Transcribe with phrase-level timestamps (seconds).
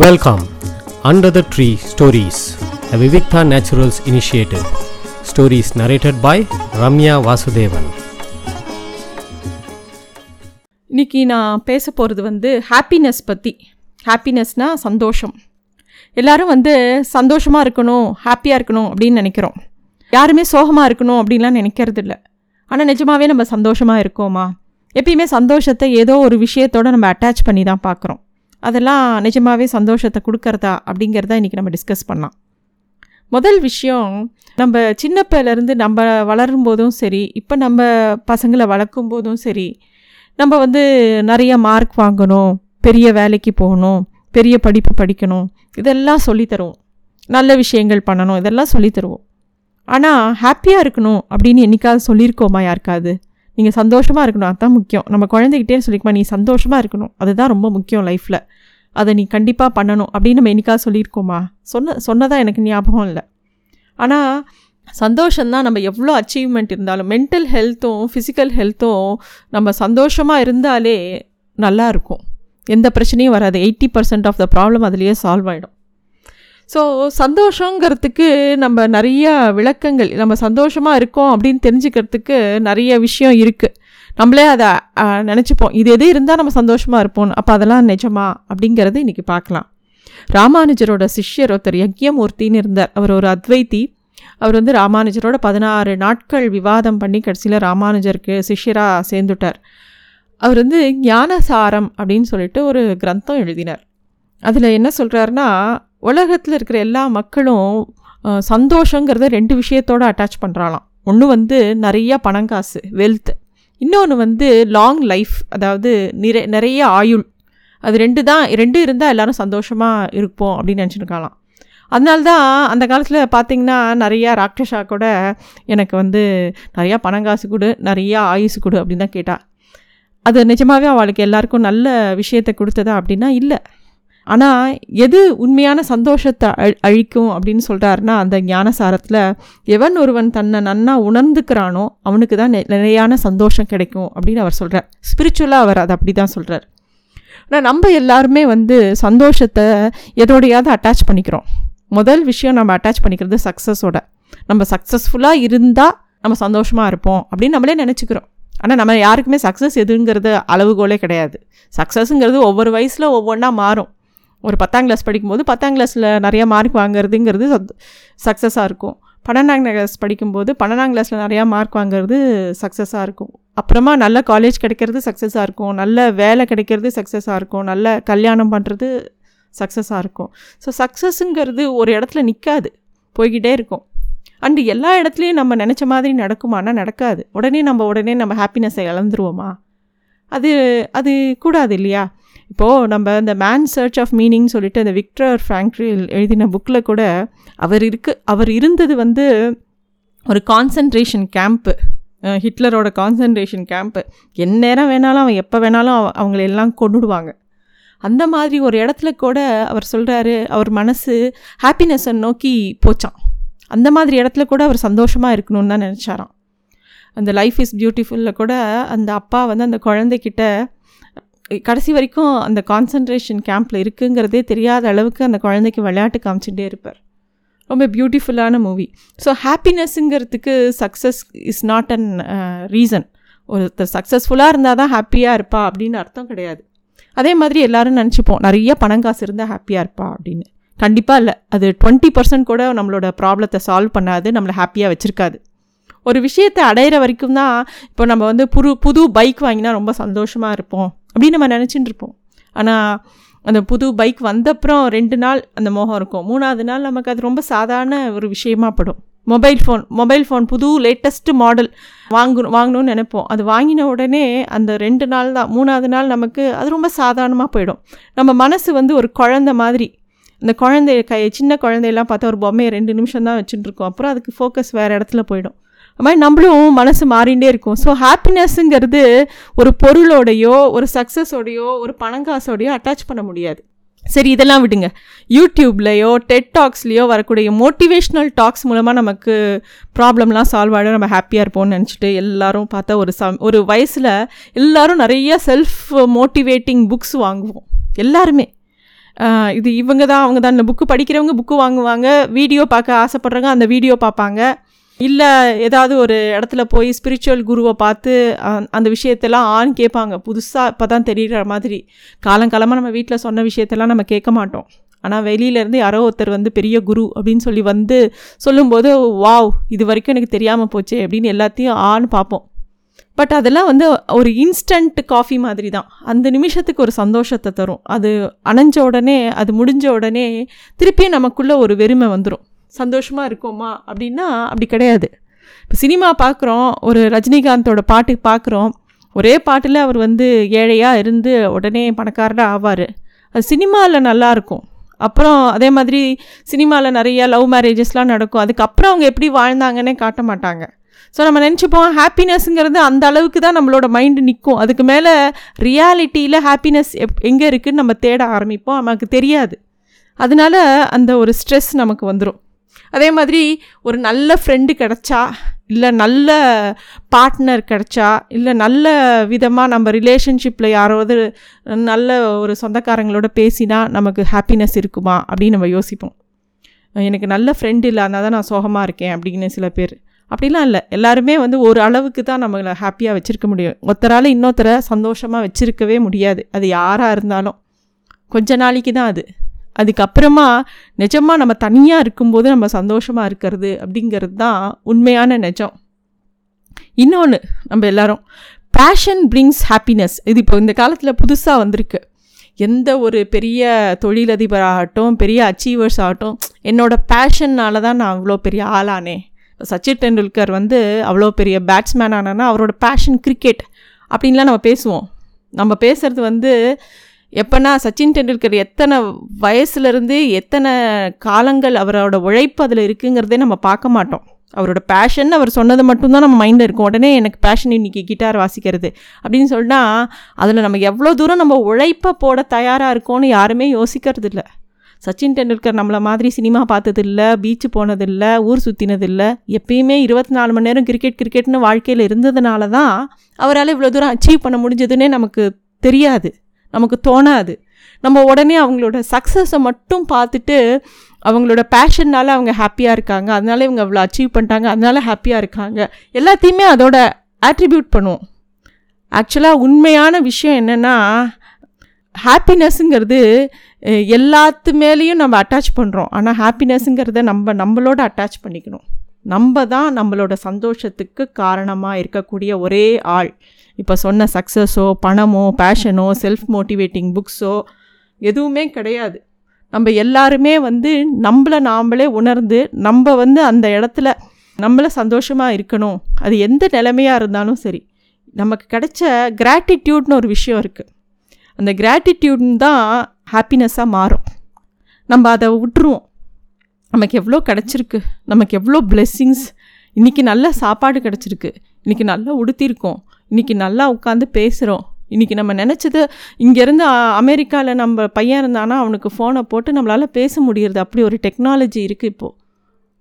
[0.00, 0.42] Welcome
[1.04, 2.38] under the tree stories
[2.90, 4.62] the Vivikta naturals initiative
[5.30, 6.42] stories narrated by
[6.82, 7.88] Ramya Vasudevan
[10.90, 13.52] இன்னைக்கு நான் பேச போகிறது வந்து ஹாப்பினஸ் பற்றி
[14.08, 15.34] ஹாப்பினஸ்னால் சந்தோஷம்.
[16.16, 16.74] எல்லாரும் வந்து
[17.16, 19.56] சந்தோஷமாக இருக்கணும் ஹாப்பியாக இருக்கணும் அப்படின்னு நினைக்கிறோம்.
[20.12, 22.18] யாருமே சோகமாக இருக்கணும் அப்படின்லாம் நினைக்கிறது இல்லை
[22.70, 24.48] ஆனால் நிஜமாவே நம்ம சந்தோஷமாக இருக்கோமா?
[24.94, 28.22] எப்பயுமே சந்தோஷத்தை ஏதோ ஒரு விஷயத்தோட நம்ம அட்டாச் பண்ணி தான் பார்க்குறோம்.
[28.62, 32.34] அதெல்லாம் நிஜமாகவே சந்தோஷத்தை கொடுக்கறதா அப்படிங்கிறத இன்றைக்கி நம்ம டிஸ்கஸ் பண்ணலாம்.
[33.32, 34.08] முதல் விஷயம்
[34.56, 37.82] நம்ம சின்னப்பிலேருந்து நம்ம வளரும் போதும் சரி இப்போ நம்ம
[38.32, 39.68] பசங்களை வளர்க்கும் போதும் சரி
[40.38, 40.82] நம்ம வந்து
[41.22, 44.00] நிறைய மார்க் வாங்கணும் பெரிய வேலைக்கு போகணும்
[44.30, 46.78] பெரிய படிப்பு படிக்கணும் இதெல்லாம் சொல்லித் தருவோம்.
[47.28, 49.22] நல்ல விஷயங்கள் பண்ணணும் இதெல்லாம் சொல்லித் தருவோம்.
[49.88, 53.12] ஆனால் ஹாப்பியாக இருக்கணும் அப்படின்னு என்றைக்காவது சொல்லியிருக்கோமா யாருக்காவது?
[53.58, 55.04] நீங்கள் சந்தோஷமாக இருக்கணும் அதுதான் முக்கியம்.
[55.08, 57.12] நம்ம குழந்தைகிட்டே சொல்லிக்குமா நீ சந்தோஷமாக இருக்கணும்.
[57.16, 58.40] அதுதான் ரொம்ப முக்கியம் லைஃப்பில்
[58.96, 61.38] அதை நீ கண்டிப்பாக பண்ணணும் அப்படின்னு நம்ம என்னைக்காவது சொல்லியிருக்கோமா?
[61.62, 63.24] சொன்ன சொன்னதாக எனக்கு ஞாபகம் இல்லை.
[63.98, 64.46] ஆனால்
[65.00, 69.14] சந்தோஷந்தான் நம்ம எவ்வளோ அச்சீவ்மெண்ட் இருந்தாலும் மென்டல் ஹெல்த்தும் ஃபிசிக்கல் ஹெல்த்தும்
[69.50, 70.96] நம்ம சந்தோஷமாக இருந்தாலே
[71.58, 72.22] நல்லாயிருக்கும்
[72.66, 73.58] எந்த பிரச்சனையும் வராது.
[73.58, 75.74] Eighty percent of the problem அதுலேயே சால்வ் ஆகிடும்
[76.70, 76.82] ஸோ
[77.18, 83.74] சந்தோஷங்கிறதுக்கு நம்ம நிறைய விளக்கங்கள் நம்ம சந்தோஷமாக இருக்கோம் அப்படின்னு தெரிஞ்சுக்கிறதுக்கு நிறைய விஷயம் இருக்குது
[84.20, 84.70] நம்மளே அதை
[85.30, 85.74] நினச்சிப்போம்.
[85.80, 87.30] இது எது இருந்தால் நம்ம சந்தோஷமாக இருப்போம்.
[87.40, 88.26] அப்போ அதெல்லாம் நிஜமா?
[88.52, 89.66] அப்படிங்கிறது இன்றைக்கி பார்க்கலாம்.
[90.36, 92.90] ராமானுஜரோட சிஷ்யர் ஒருத்தர் யக்ஞமூர்த்தின்னு இருந்தார்.
[92.98, 93.82] அவர் ஒரு அத்வைத்தி.
[94.42, 99.58] அவர் வந்து ராமானுஜரோட பதினாறு நாட்கள் விவாதம் பண்ணி கடைசியில் ராமானுஜருக்கு சிஷ்யராக சேர்ந்துட்டார்.
[100.40, 103.82] அவர் வந்து ஞானசாரம் அப்படின்னு சொல்லிட்டு ஒரு கிரந்தம் எழுதினார்.
[104.42, 105.48] அதில் என்ன சொல்கிறாருன்னா
[106.10, 107.68] உலகத்தில் இருக்கிற எல்லா மக்களும்
[108.52, 113.32] சந்தோஷங்கிறத ரெண்டு விஷயத்தோடு அட்டாச் பண்ணுறாலாம் ஒன்று வந்து நிறையா பணங்காசு வெல்த்
[113.82, 115.90] இன்னொன்று வந்து லாங் லைஃப் அதாவது
[116.24, 117.24] நிறை நிறைய ஆயுள்.
[117.84, 121.36] அது ரெண்டு தான் ரெண்டு இருந்தால் எல்லோரும் சந்தோஷமாக இருப்போம் அப்படின்னு நினச்சிருக்கலாம்
[121.92, 125.04] அதனால தான் அந்த காலத்தில் பார்த்திங்கன்னா நிறையா ராட்சஸா கூட
[125.66, 126.22] எனக்கு வந்து
[126.76, 129.42] நிறையா பணங்காசு கொடு நிறையா ஆயுசு கொடு அப்படின்னு தான் கேட்டாள்
[130.26, 133.58] அது நிஜமாகவே அவளுக்கு எல்லாருக்கும் நல்ல விஷயத்தை கொடுத்ததா அப்படின்னா இல்லை.
[134.26, 134.66] ஆனால்
[135.04, 139.20] எது உண்மையான சந்தோஷத்தை அழி அழிக்கும் அப்படின்னு சொல்கிறாருன்னா அந்த ஞானசாரத்தில்
[139.68, 145.80] எவன் ஒருவன் தன்னை நன்னா உணர்ந்துக்கிறானோ அவனுக்கு தான் நிலையான சந்தோஷம் கிடைக்கும் அப்படின்னு அவர் சொல்கிறார் ஸ்பிரிச்சுவலாக அவர்
[145.84, 146.64] அதை அப்படி தான் சொல்கிறார்
[147.44, 149.64] ஆனால் நம்ம எல்லாருமே வந்து சந்தோஷத்தை
[150.24, 151.46] எதோடையாவது அட்டாச் பண்ணிக்கிறோம்.
[151.98, 153.96] முதல் விஷயம் நம்ம அட்டாச் பண்ணிக்கிறது சக்ஸஸோட
[154.50, 158.26] நம்ம சக்ஸஸ்ஃபுல்லாக இருந்தால் நம்ம சந்தோஷமாக இருப்போம் அப்படின்னு நம்மளே நினச்சிக்கிறோம்.
[158.62, 161.36] ஆனால் நம்ம யாருக்குமே சக்ஸஸ் எதுங்கிறது அளவுகோலே கிடையாது.
[161.74, 163.90] சக்ஸஸுங்கிறது ஒவ்வொரு வயசில் ஒவ்வொன்றா மாறும்.
[164.48, 167.46] ஒரு பத்தாம் கிளாஸ் படிக்கும்போது பத்தாம் கிளாஸில் நிறையா மார்க் வாங்குறதுங்கிறது
[168.26, 168.96] சக்ஸஸாக இருக்கும்.
[169.28, 172.16] பன்னெண்டாம் கிளாஸ் படிக்கும்போது பன்னெண்டாம் கிளாஸில் நிறையா மார்க் வாங்குறது
[172.62, 173.32] சக்ஸஸாக இருக்கும்.
[173.54, 175.74] அப்புறமா நல்ல காலேஜ் கிடைக்கிறது சக்ஸஸாக இருக்கும்.
[175.74, 177.64] நல்ல வேலை கிடைக்கிறது சக்ஸஸாக இருக்கும்.
[177.64, 178.88] நல்ல கல்யாணம் பண்ணுறது
[179.60, 180.30] சக்ஸஸாக இருக்கும்.
[180.64, 182.70] ஸோ சக்ஸஸுங்கிறது ஒரு இடத்துல நிற்காது
[183.16, 183.84] போய்கிட்டே இருக்கும்.
[184.46, 187.22] அண்டு எல்லா இடத்துலையும் நம்ம நினச்ச மாதிரி நடக்குமானா நடக்காது.
[187.32, 189.50] உடனே நம்ம உடனே நம்ம ஹாப்பினஸை இழந்துருவோமா?
[190.32, 190.50] அது
[190.92, 192.02] அது கூடாது இல்லையா?
[192.52, 197.02] இப்போது நம்ம இந்த மேன் சர்ச் ஆஃப் மீனிங் சொல்லிட்டு அந்த விக்டர் ஃப்ராங்க்ரில் எழுதின புக்கில் கூட
[197.56, 199.24] அவர் இருக்கு அவர் இருந்தது வந்து
[200.26, 201.72] ஒரு கான்சன்ட்ரேஷன் கேம்ப்பு
[202.44, 204.02] ஹிட்லரோட கான்சன்ட்ரேஷன் கேம்ப்பு
[204.44, 207.30] எந்நேரம் வேணாலும் அவன் எப்போ வேணாலும் அவங்கள எல்லாம் கொண்டுடுவாங்க.
[208.02, 209.38] அந்த மாதிரி ஒரு இடத்துல கூட
[209.70, 211.14] அவர் சொல்கிறாரு அவர் மனசு
[211.64, 213.18] ஹாப்பினஸை நோக்கி போச்சான்
[213.74, 216.32] அந்த மாதிரி இடத்துல கூட அவர் சந்தோஷமாக இருக்கணும்னு தான் நினச்சாராம்.
[217.18, 218.54] அந்த லைஃப் இஸ் பியூட்டிஃபுல்லில் கூட
[218.94, 220.42] அந்த அப்பா வந்து அந்த குழந்தைக்கிட்ட
[221.68, 226.98] கடைசி வரைக்கும் அந்த கான்சன்ட்ரேஷன் கேம்பில் இருக்குங்கிறதே தெரியாத அளவுக்கு அந்த குழந்தைக்கு விளையாட்டு காமிச்சுட்டே இருப்பார்.
[227.70, 228.86] ரொம்ப பியூட்டிஃபுல்லான movie
[229.24, 231.20] so ஹாப்பினஸ்ஸுங்கிறதுக்கு success
[231.52, 232.08] is not an
[232.76, 233.06] reason
[233.48, 236.62] ஒருத்தர் சக்ஸஸ்ஃபுல்லாக இருந்தால் தான் ஹாப்பியாக இருப்பா அப்படின்னு அர்த்தம் கிடையாது.
[237.16, 240.44] அதே மாதிரி எல்லோரும் நினச்சிப்போம் நிறைய பணம் காசு இருந்தால் ஹாப்பியாக இருப்பா அப்படின்னு.
[240.78, 241.34] கண்டிப்பாக இல்லை.
[241.54, 245.36] அது டுவெண்ட்டி பர்சன்ட் கூட நம்மளோட ப்ராப்ளத்தை சால்வ் பண்ணாது நம்மளை ஹாப்பியாக வச்சுருக்காது.
[246.08, 247.56] ஒரு விஷயத்தை அடையிற வரைக்கும் தான்
[247.90, 250.88] இப்போ நம்ம வந்து புது புது பைக் வாங்கினா ரொம்ப சந்தோஷமாக இருப்போம்.
[251.12, 252.14] அப்படின்னு நம்ம நினச்சிட்டு இருப்போம்
[252.52, 253.00] ஆனால்
[253.44, 256.26] அந்த புது பைக் வந்தப்புறம் ரெண்டு நாள் அந்த மோகம் இருக்கும்.
[256.30, 259.00] மூணாவது நாள் நமக்கு அது ரொம்ப சாதாரண ஒரு விஷயமா படும்.
[259.32, 261.68] மொபைல் ஃபோன் மொபைல் ஃபோன் புது லேட்டஸ்ட்டு மாடல்
[262.10, 263.26] வாங்கணும் வாங்கணும்னு நினைப்போம்.
[263.32, 267.80] அது வாங்கின உடனே அந்த ரெண்டு நாள் தான் மூணாவது நாள் நமக்கு அது ரொம்ப சாதாரணமாக போயிடும்.
[268.14, 269.88] நம்ம மனசு வந்து ஒரு குழந்த மாதிரி.
[270.42, 273.90] இந்த குழந்தைய கை சின்ன குழந்தையெல்லாம் பார்த்தா ஒரு பொம்மையை ரெண்டு நிமிஷம் தான் வச்சுட்டுருக்கோம்.
[273.90, 275.56] அப்புறம் அதுக்கு ஃபோக்கஸ் வேறு இடத்துல போயிடும்.
[275.94, 277.76] அது மாதிரி நம்மளும் மனசு மாறிகிட்டே இருக்கும்.
[277.84, 279.02] ஸோ ஹாப்பினஸ்ஸுங்கிறது
[279.62, 283.60] ஒரு பொருளோடையோ ஒரு சக்ஸஸோடையோ ஒரு பணங்காசோடையோ அட்டாச் பண்ண முடியாது.
[284.04, 284.86] சரி இதெல்லாம் விடுங்க.
[285.34, 289.34] யூடியூப்லேயோ டெட் டாக்ஸ்லேயோ வரக்கூடிய மோட்டிவேஷ்னல் டாக்ஸ் மூலமாக நமக்கு
[289.98, 294.10] ப்ராப்ளம்லாம் சால்வ் ஆகிடும் நம்ம ஹாப்பியாக இருப்போம்னு நினச்சிட்டு எல்லாரும் பார்த்தா ஒரு சம் ஒரு வயசில்
[294.60, 295.78] எல்லோரும் நிறைய செல்ஃப்
[296.16, 297.66] மோட்டிவேட்டிங் புக்ஸ் வாங்குவோம்.
[298.04, 298.46] எல்லாருமே.
[299.58, 300.54] இது இவங்க தான் அவங்க தான்.
[300.56, 302.08] இந்த புக்கு படிக்கிறவங்க புக்கு வாங்குவாங்க
[302.38, 304.40] வீடியோ பார்க்க ஆசைப்பட்றவங்க அந்த வீடியோ பார்ப்பாங்க.
[305.06, 305.30] இல்லை
[305.66, 308.12] ஏதாவது ஒரு இடத்துல போய் ஸ்பிரிச்சுவல் குருவை பார்த்து
[308.76, 310.14] அந்த விஷயத்தெல்லாம் ஆண் கேட்பாங்க.
[310.26, 311.78] புதுசாக இப்போ தான் தெரிகிற மாதிரி.
[312.26, 314.66] காலங்காலமாக நம்ம வீட்டில் சொன்ன விஷயத்தெல்லாம் நம்ம கேட்க மாட்டோம்.
[315.04, 317.98] ஆனால் வெளியிலேருந்து யாரோ ஒருத்தர் வந்து பெரிய குரு அப்படின்னு சொல்லி வந்து
[318.46, 318.90] சொல்லும்போது
[319.24, 322.44] வாவ் இது வரைக்கும் எனக்கு தெரியாமல் போச்சே அப்படின்னு எல்லாத்தையும் ஆண் பார்ப்போம்.
[323.18, 323.86] பட் அதெல்லாம் வந்து
[324.18, 325.88] ஒரு இன்ஸ்டன்ட் காஃபி மாதிரி தான்.
[326.12, 327.82] அந்த நிமிஷத்துக்கு ஒரு சந்தோஷத்தை தரும்.
[327.94, 328.10] அது
[328.50, 330.24] அணைஞ்ச உடனே அது முடிஞ்ச உடனே
[330.80, 332.44] திருப்பியும் நமக்குள்ளே ஒரு வெறுமை வந்துடும்
[332.80, 335.08] சந்தோஷமாக இருக்கோமா அப்படின்னா அப்படி கிடையாது.
[335.62, 338.70] இப்போ சினிமா பார்க்குறோம் ஒரு ரஜினிகாந்தோட பாட்டு பார்க்குறோம்
[339.16, 340.26] ஒரே பாட்டில் அவர் வந்து
[340.60, 342.86] ஏழையாக இருந்து உடனே பணக்காரராக ஆவார்.
[343.34, 344.62] அது சினிமாவில் நல்லாயிருக்கும்
[345.06, 346.00] அப்புறம் அதே மாதிரி
[346.50, 348.42] சினிமாவில் நிறைய லவ் மேரேஜஸ்லாம் நடக்கும்.
[348.44, 350.64] அதுக்கப்புறம் அவங்க எப்படி வாழ்ந்தாங்கன்னே காட்ட மாட்டாங்க.
[351.14, 355.12] ஸோ நம்ம நினச்சிப்போம் ஹாப்பினஸ்ங்கிறது அந்த அளவுக்கு தான் நம்மளோட மைண்டு நிற்கும் அதுக்கு மேலே
[355.66, 358.78] ரியாலிட்டியில் ஹாப்பினஸ் எப் எங்கே இருக்குதுன்னு நம்ம தேட ஆரம்பிப்போம்.
[358.82, 359.56] நமக்கு தெரியாது.
[360.20, 360.56] அதனால
[360.96, 362.38] அந்த ஒரு ஸ்ட்ரெஸ் நமக்கு வந்துடும்
[362.90, 363.42] அதே மாதிரி
[363.82, 365.20] ஒரு நல்ல ஃப்ரெண்டு கிடச்சா
[365.66, 366.28] இல்லை நல்ல
[367.14, 368.86] பார்ட்னர் கிடச்சா இல்லை நல்ல
[369.32, 371.16] விதமாக நம்ம ரிலேஷன்ஷிப்பில் யாராவது
[371.90, 376.14] நல்ல ஒரு சொந்தக்காரங்களோட பேசினா நமக்கு ஹாப்பினஸ் இருக்குமா அப்படின்னு நம்ம யோசிப்போம்.
[376.96, 379.94] எனக்கு நல்ல ஃப்ரெண்டு இல்லை அதனால் தான் நான் சோகமாக இருக்கேன் அப்படின்னு சில பேர்.
[380.30, 380.80] அப்படிலாம் இல்லை.
[380.96, 383.76] எல்லாருமே வந்து ஒரு அளவுக்கு தான் நம்மளை ஹாப்பியாக வச்சுருக்க முடியும்.
[383.88, 386.42] ஒருத்தரால் இன்னொருத்தரை சந்தோஷமாக வச்சுருக்கவே முடியாது.
[386.56, 387.56] அது யாராக இருந்தாலும்.
[388.34, 389.24] கொஞ்ச நாளைக்கு தான் அது.
[389.76, 390.46] அதுக்கப்புறமா
[391.02, 394.60] நிஜமாக நம்ம தனியாக இருக்கும்போது நம்ம சந்தோஷமாக இருக்கிறது அப்படிங்கிறது தான்
[394.92, 395.74] உண்மையான நிஜம்.
[397.02, 397.38] இன்னொன்று
[397.70, 398.22] நம்ம எல்லாரும்
[398.78, 402.00] பேஷன் பிரிங்ஸ் ஹாப்பினஸ் இது இப்போ இந்த காலத்தில் புதுசாக வந்திருக்கு.
[402.66, 403.62] எந்த ஒரு பெரிய
[404.04, 406.34] தொழிலதிபராகட்டும் பெரிய அச்சீவர்ஸ் ஆகட்டும்
[406.70, 409.16] என்னோட பேஷன்னால தான் நான் அவ்வளோ பெரிய ஆளானே.
[409.60, 410.78] சச்சின் டெண்டுல்கர் வந்து
[411.08, 413.62] அவ்வளோ பெரிய பேட்ஸ்மேன் ஆனானா அவரோட பேஷன் கிரிக்கெட்
[414.10, 415.06] அப்படின்லாம் நம்ம பேசுவோம்.
[415.60, 416.52] நம்ம பேசுகிறது வந்து
[417.40, 418.96] எப்போனா சச்சின் டெண்டுல்கர் எத்தனை
[419.42, 420.70] வயசுலேருந்து எத்தனை
[421.26, 424.24] காலங்கள் அவரோட உழைப்பு அதில் இருக்குங்கிறதே நம்ம பார்க்க மாட்டோம்.
[424.54, 426.88] அவரோட பேஷன் அவர் சொன்னது மட்டும்தான் நம்ம மைண்டில் இருக்கும்.
[426.90, 428.88] உடனே எனக்கு பேஷன் இன்றைக்கி கிட்டார் வாசிக்கிறது
[429.22, 434.44] அப்படின்னு சொன்னால் அதில் நம்ம எவ்வளோ தூரம் நம்ம உழைப்பை போட தயாராக இருக்கோன்னு யாருமே யோசிக்கிறது இல்லை
[435.02, 440.86] சச்சின் டெண்டுல்கர் நம்மளை மாதிரி சினிமா பார்த்ததில்ல பீச்சு போனதில்லை ஊர் சுற்றினதில்லை எப்பயுமே இருபத்தி நாலு மணி நேரம்
[440.90, 442.94] கிரிக்கெட் கிரிக்கெட்னு வாழ்க்கையில் இருந்ததுனால தான்
[443.38, 445.44] அவரால் இவ்வளோ தூரம் அச்சீவ் பண்ண முடிஞ்சதுன்னே நமக்கு
[445.82, 446.30] தெரியாது.
[446.74, 447.54] நமக்கு தோணாது.
[448.04, 450.58] நம்ம உடனே அவங்களோட சக்ஸஸை மட்டும் பார்த்துட்டு
[451.28, 453.28] அவங்களோட பேஷன்னால் அவங்க ஹாப்பியாக இருக்காங்க.
[453.38, 454.66] அதனால இவங்க அவ்வளோ அச்சீவ் பண்ணிட்டாங்க.
[454.74, 455.80] அதனால ஹாப்பியாக இருக்காங்க.
[456.20, 456.96] எல்லாத்தையுமே அதோட
[457.48, 458.24] ஆட்ரிபியூட் பண்ணுவோம்.
[459.18, 460.94] ஆக்சுவலாக உண்மையான விஷயம் என்னென்னா
[462.26, 463.20] ஹாப்பினஸ்ஸுங்கிறது
[464.16, 468.84] எல்லாத்து மேலேயும் நம்ம அட்டாச் பண்ணுறோம் ஆனால் ஹாப்பினஸ்ஸுங்கிறத நம்ம நம்மளோட அட்டாச் பண்ணிக்கணும்.
[469.24, 472.86] நம்ம தான் நம்மளோட சந்தோஷத்துக்கு காரணமாக இருக்கக்கூடிய ஒரே
[473.16, 473.30] ஆள்.
[473.78, 477.54] இப்போ சொன்ன சக்ஸஸோ பணமோ பேஷனோ செல்ஃப் மோட்டிவேட்டிங் புக்ஸோ
[478.20, 479.18] எதுவுமே கிடையாது.
[479.72, 480.90] நம்ம எல்லாருமே வந்து
[481.26, 484.08] நம்மளை நாமளே உணர்ந்து நம்ம வந்து அந்த இடத்துல
[484.58, 485.98] நம்மள சந்தோஷமாக இருக்கணும்.
[486.24, 487.80] அது எந்த நிலைமையாக இருந்தாலும் சரி.
[488.40, 489.00] நமக்கு கிடைச்ச
[489.40, 490.90] கிராட்டிடியூட்னு ஒரு விஷயம் இருக்குது
[491.58, 492.84] அந்த கிராட்டிடியூட் தான்
[493.32, 494.24] ஹாப்பினஸ்ஸாக மாறும்.
[495.08, 496.04] நம்ம அதை விட்டுருவோம்.
[496.92, 499.44] நமக்கு எவ்வளோ கிடச்சிருக்கு நமக்கு எவ்வளோ பிளெஸ்ஸிங்ஸ்
[499.96, 501.54] இன்றைக்கி நல்ல சாப்பாடு கிடச்சிருக்கு
[501.84, 502.98] இன்றைக்கி நல்லா உடுத்திருக்கோம்
[503.30, 506.00] இன்றைக்கி நல்லா உட்காந்து பேசுகிறோம் இன்றைக்கி நம்ம நினச்சது
[506.38, 506.84] இங்கேருந்து
[507.14, 510.78] அமெரிக்காவில் நம்ம பையன் இருந்தானா அவனுக்கு ஃபோனை போட்டு நம்மளால் பேச முடியறது.
[510.78, 512.34] அப்படி ஒரு டெக்னாலஜி இருக்குது இப்போது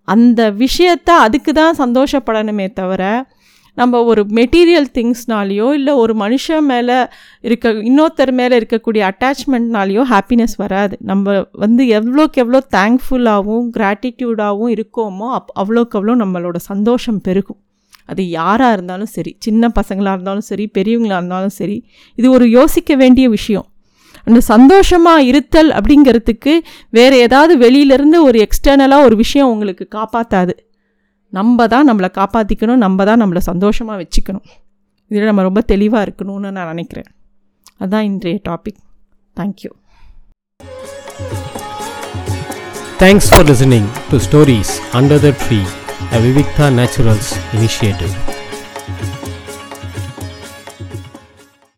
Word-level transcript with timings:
அந்த 0.03 0.51
விஷயத்த 0.51 1.09
அதுக்கு 1.17 1.53
தான் 1.53 1.77
சந்தோஷப்படணுமே 1.77 2.73
தவிர 2.73 3.29
நம்ம 3.77 3.99
ஒரு 4.03 4.25
மெட்டீரியல் 4.29 4.87
திங்ஸ்னாலேயோ 4.97 5.73
இல்லை 5.73 5.93
ஒரு 5.93 6.13
மனுஷன் 6.13 6.59
மேலே 6.59 6.97
இருக்க 7.41 7.69
இன்னொருத்தர் 7.89 8.31
மேலே 8.31 8.53
இருக்கக்கூடிய 8.59 9.01
அட்டாச்மெண்ட்னாலேயோ 9.11 10.03
ஹாப்பினஸ் 10.13 10.55
வராது. 10.57 10.97
நம்ம 11.01 11.45
வந்து 11.51 11.83
எவ்வளோக்கு 11.99 12.41
எவ்வளோ 12.43 12.61
தேங்க்ஃபுல்லாகவும் 12.77 13.69
கிராட்டிடியூடாகவும் 13.77 14.73
இருக்கோமோ 14.77 15.29
அப் 15.39 15.51
அவ்வளோக்கு 15.61 15.97
அவ்வளோ 15.99 16.15
நம்மளோட 16.23 16.55
சந்தோஷம் 16.55 17.21
பெருகும். 17.21 17.59
அது 18.05 18.29
யாராக 18.29 18.73
இருந்தாலும் 18.73 19.05
சரி 19.05 19.31
சின்ன 19.39 19.71
பசங்களாக 19.79 20.15
இருந்தாலும் 20.17 20.41
சரி 20.41 20.65
பெரியவங்களாக 20.77 21.19
இருந்தாலும் 21.21 21.55
சரி 21.59 21.77
இது 22.17 22.31
ஒரு 22.31 22.49
யோசிக்க 22.49 22.95
வேண்டிய 22.95 23.29
விஷயம். 23.29 23.67
அந்த 24.23 24.39
சந்தோஷமாக 24.39 25.23
இருத்தல் 25.23 25.69
அப்படிங்கிறதுக்கு 25.69 26.53
வேறு 26.89 27.15
ஏதாவது 27.17 27.53
வெளியிலேருந்து 27.57 28.17
ஒரு 28.21 28.47
எக்ஸ்டர்னலாக 28.47 29.03
ஒரு 29.03 29.15
விஷயம் 29.15 29.49
உங்களுக்கு 29.49 29.87
காப்பாற்றாது 29.97 30.53
நம்ம 31.37 31.67
தான் 31.73 31.87
நம்மளை 31.89 32.09
காப்பாற்றிக்கணும் 32.17 32.81
நம்ம 32.85 33.05
தான் 33.09 33.21
நம்மளை 33.21 33.41
சந்தோஷமாக 33.49 33.95
வச்சுக்கணும். 34.01 34.47
இதில் 35.11 35.29
நம்ம 35.29 35.41
ரொம்ப 35.47 35.61
தெளிவாக 35.71 36.05
இருக்கணும்னு 36.07 36.49
நான் 36.57 36.71
நினைக்கிறேன். 36.73 37.09
அதுதான் 37.77 38.07
இன்றைய 38.09 38.39
topic 38.49 38.79
thank you 39.39 39.71
thanks 43.03 43.29
for 43.29 43.45
listening 43.51 43.87
to 44.09 44.17
stories 44.27 44.73
under 44.99 45.23
the 45.27 45.31
tree 45.43 45.59
a 46.17 46.19
Vivikta 46.25 46.67
naturals 46.79 47.31
initiative 47.57 48.13